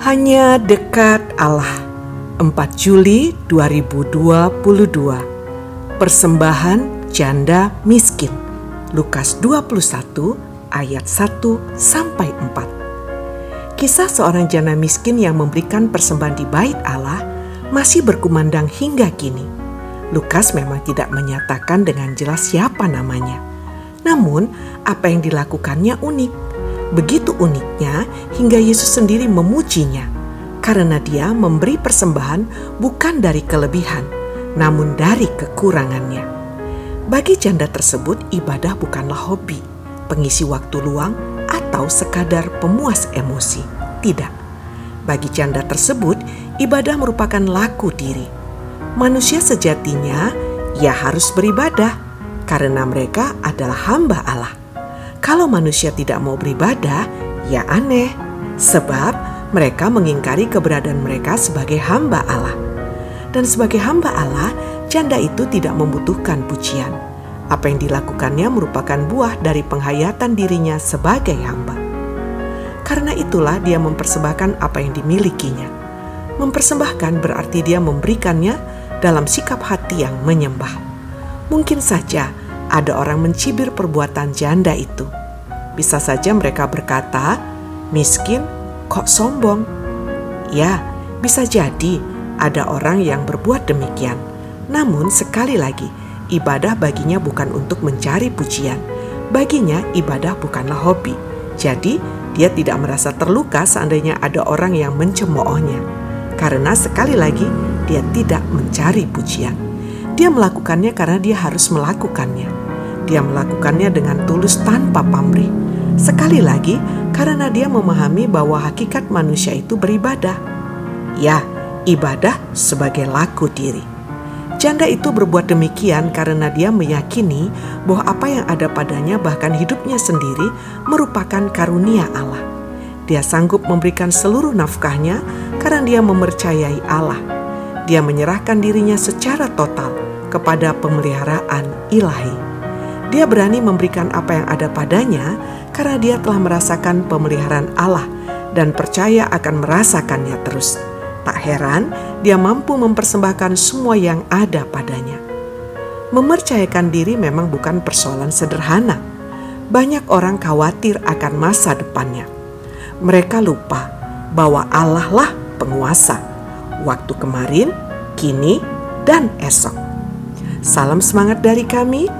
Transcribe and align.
Hanya 0.00 0.56
dekat 0.56 1.20
Allah. 1.36 1.76
4 2.40 2.56
Juli 2.72 3.36
2022 3.52 4.64
Persembahan 6.00 7.12
janda 7.12 7.68
miskin. 7.84 8.32
Lukas 8.96 9.36
21 9.44 10.40
ayat 10.72 11.04
1 11.04 11.76
sampai 11.76 12.32
4 12.32 13.76
Kisah 13.76 14.08
seorang 14.08 14.48
janda 14.48 14.72
miskin 14.72 15.20
yang 15.20 15.36
memberikan 15.36 15.92
persembahan 15.92 16.32
di 16.32 16.48
bait 16.48 16.80
Allah 16.80 17.20
masih 17.68 18.00
berkumandang 18.00 18.72
hingga 18.72 19.12
kini. 19.20 19.44
Lukas 20.16 20.56
memang 20.56 20.80
tidak 20.80 21.12
menyatakan 21.12 21.84
dengan 21.84 22.16
jelas 22.16 22.48
siapa 22.48 22.88
namanya. 22.88 23.36
Namun 24.08 24.48
apa 24.88 25.12
yang 25.12 25.20
dilakukannya 25.20 26.00
unik 26.00 26.49
Begitu 26.90 27.30
uniknya 27.38 28.06
hingga 28.34 28.58
Yesus 28.58 28.98
sendiri 28.98 29.30
memujinya 29.30 30.10
karena 30.60 30.98
dia 30.98 31.30
memberi 31.30 31.78
persembahan 31.78 32.76
bukan 32.82 33.22
dari 33.22 33.42
kelebihan, 33.46 34.04
namun 34.58 34.98
dari 34.98 35.30
kekurangannya. 35.38 36.22
Bagi 37.10 37.34
janda 37.34 37.66
tersebut 37.66 38.18
ibadah 38.30 38.78
bukanlah 38.78 39.18
hobi, 39.30 39.58
pengisi 40.06 40.46
waktu 40.46 40.78
luang 40.78 41.14
atau 41.50 41.90
sekadar 41.90 42.46
pemuas 42.62 43.10
emosi. 43.14 43.62
Tidak. 43.98 44.32
Bagi 45.06 45.26
janda 45.32 45.66
tersebut, 45.66 46.18
ibadah 46.62 46.94
merupakan 46.94 47.42
laku 47.42 47.90
diri. 47.90 48.26
Manusia 48.94 49.42
sejatinya 49.42 50.30
ia 50.78 50.94
harus 50.94 51.34
beribadah 51.34 51.98
karena 52.46 52.86
mereka 52.86 53.34
adalah 53.42 53.78
hamba 53.90 54.22
Allah. 54.26 54.59
Kalau 55.20 55.44
manusia 55.44 55.92
tidak 55.92 56.18
mau 56.24 56.34
beribadah, 56.40 57.04
ya 57.52 57.64
aneh, 57.68 58.08
sebab 58.56 59.12
mereka 59.52 59.92
mengingkari 59.92 60.48
keberadaan 60.48 61.04
mereka 61.04 61.36
sebagai 61.36 61.76
hamba 61.76 62.24
Allah. 62.24 62.56
Dan 63.30 63.46
sebagai 63.46 63.78
hamba 63.78 64.10
Allah, 64.16 64.50
janda 64.88 65.20
itu 65.20 65.46
tidak 65.52 65.76
membutuhkan 65.76 66.42
pujian. 66.48 66.90
Apa 67.52 67.68
yang 67.68 67.78
dilakukannya 67.82 68.48
merupakan 68.48 68.98
buah 69.10 69.38
dari 69.42 69.60
penghayatan 69.60 70.34
dirinya 70.34 70.80
sebagai 70.80 71.36
hamba. 71.42 71.74
Karena 72.86 73.14
itulah 73.14 73.62
dia 73.62 73.78
mempersembahkan 73.78 74.58
apa 74.58 74.82
yang 74.82 74.96
dimilikinya. 74.96 75.68
Mempersembahkan 76.38 77.20
berarti 77.22 77.62
dia 77.62 77.78
memberikannya 77.78 78.54
dalam 79.04 79.28
sikap 79.28 79.62
hati 79.62 80.02
yang 80.02 80.14
menyembah. 80.26 80.74
Mungkin 81.50 81.82
saja 81.82 82.30
ada 82.70 82.94
orang 82.94 83.26
mencibir 83.26 83.74
perbuatan 83.74 84.30
janda 84.30 84.74
itu. 84.74 85.19
Bisa 85.78 86.02
saja 86.02 86.34
mereka 86.34 86.66
berkata, 86.66 87.38
"Miskin 87.94 88.42
kok 88.90 89.06
sombong?" 89.06 89.62
Ya, 90.50 90.82
bisa 91.22 91.46
jadi 91.46 92.02
ada 92.40 92.66
orang 92.66 93.04
yang 93.04 93.22
berbuat 93.28 93.70
demikian. 93.70 94.18
Namun, 94.66 95.10
sekali 95.12 95.54
lagi, 95.54 95.86
ibadah 96.30 96.74
baginya 96.74 97.18
bukan 97.22 97.50
untuk 97.54 97.82
mencari 97.86 98.30
pujian. 98.30 98.78
Baginya, 99.30 99.82
ibadah 99.94 100.34
bukanlah 100.38 100.78
hobi. 100.78 101.14
Jadi, 101.54 102.02
dia 102.34 102.48
tidak 102.50 102.78
merasa 102.78 103.10
terluka 103.10 103.66
seandainya 103.66 104.18
ada 104.22 104.46
orang 104.46 104.74
yang 104.78 104.94
mencemoohnya, 104.94 105.82
karena 106.38 106.72
sekali 106.78 107.18
lagi 107.18 107.46
dia 107.90 108.02
tidak 108.14 108.42
mencari 108.54 109.02
pujian. 109.10 109.54
Dia 110.14 110.30
melakukannya 110.30 110.94
karena 110.94 111.18
dia 111.18 111.34
harus 111.34 111.68
melakukannya. 111.74 112.59
Dia 113.10 113.26
melakukannya 113.26 113.90
dengan 113.90 114.22
tulus 114.30 114.62
tanpa 114.62 115.02
pamrih. 115.02 115.50
Sekali 115.98 116.38
lagi, 116.38 116.78
karena 117.10 117.50
dia 117.50 117.66
memahami 117.66 118.30
bahwa 118.30 118.62
hakikat 118.62 119.10
manusia 119.10 119.52
itu 119.52 119.74
beribadah. 119.74 120.38
Ya, 121.18 121.42
ibadah 121.84 122.38
sebagai 122.54 123.10
laku 123.10 123.50
diri. 123.50 123.82
Janda 124.62 124.86
itu 124.86 125.10
berbuat 125.10 125.50
demikian 125.50 126.14
karena 126.14 126.52
dia 126.52 126.70
meyakini 126.70 127.50
bahwa 127.88 128.06
apa 128.06 128.26
yang 128.30 128.44
ada 128.46 128.70
padanya, 128.70 129.18
bahkan 129.18 129.56
hidupnya 129.56 129.98
sendiri, 129.98 130.52
merupakan 130.86 131.50
karunia 131.50 132.06
Allah. 132.14 132.44
Dia 133.10 133.26
sanggup 133.26 133.66
memberikan 133.66 134.14
seluruh 134.14 134.54
nafkahnya 134.54 135.18
karena 135.58 135.82
dia 135.82 136.00
mempercayai 136.04 136.78
Allah. 136.86 137.18
Dia 137.90 138.04
menyerahkan 138.04 138.62
dirinya 138.62 138.94
secara 138.94 139.50
total 139.50 139.90
kepada 140.30 140.70
pemeliharaan 140.78 141.90
ilahi. 141.90 142.49
Dia 143.10 143.26
berani 143.26 143.58
memberikan 143.58 144.06
apa 144.14 144.38
yang 144.38 144.46
ada 144.46 144.70
padanya 144.70 145.34
karena 145.74 145.98
dia 145.98 146.16
telah 146.22 146.38
merasakan 146.38 147.10
pemeliharaan 147.10 147.74
Allah 147.74 148.06
dan 148.54 148.70
percaya 148.70 149.26
akan 149.34 149.66
merasakannya 149.66 150.38
terus. 150.46 150.78
Tak 151.26 151.36
heran 151.42 151.90
dia 152.22 152.38
mampu 152.38 152.78
mempersembahkan 152.78 153.58
semua 153.58 153.98
yang 153.98 154.22
ada 154.30 154.62
padanya. 154.62 155.18
Mempercayakan 156.10 156.90
diri 156.90 157.14
memang 157.18 157.50
bukan 157.50 157.82
persoalan 157.82 158.30
sederhana. 158.30 158.98
Banyak 159.70 160.10
orang 160.10 160.38
khawatir 160.38 160.98
akan 161.06 161.38
masa 161.38 161.78
depannya. 161.78 162.26
Mereka 162.98 163.38
lupa 163.38 163.90
bahwa 164.34 164.66
Allah 164.70 165.06
lah 165.10 165.30
penguasa. 165.58 166.18
Waktu 166.82 167.12
kemarin, 167.14 167.70
kini, 168.18 168.58
dan 169.06 169.30
esok. 169.38 169.74
Salam 170.60 170.98
semangat 170.98 171.40
dari 171.40 171.62
kami 171.62 172.19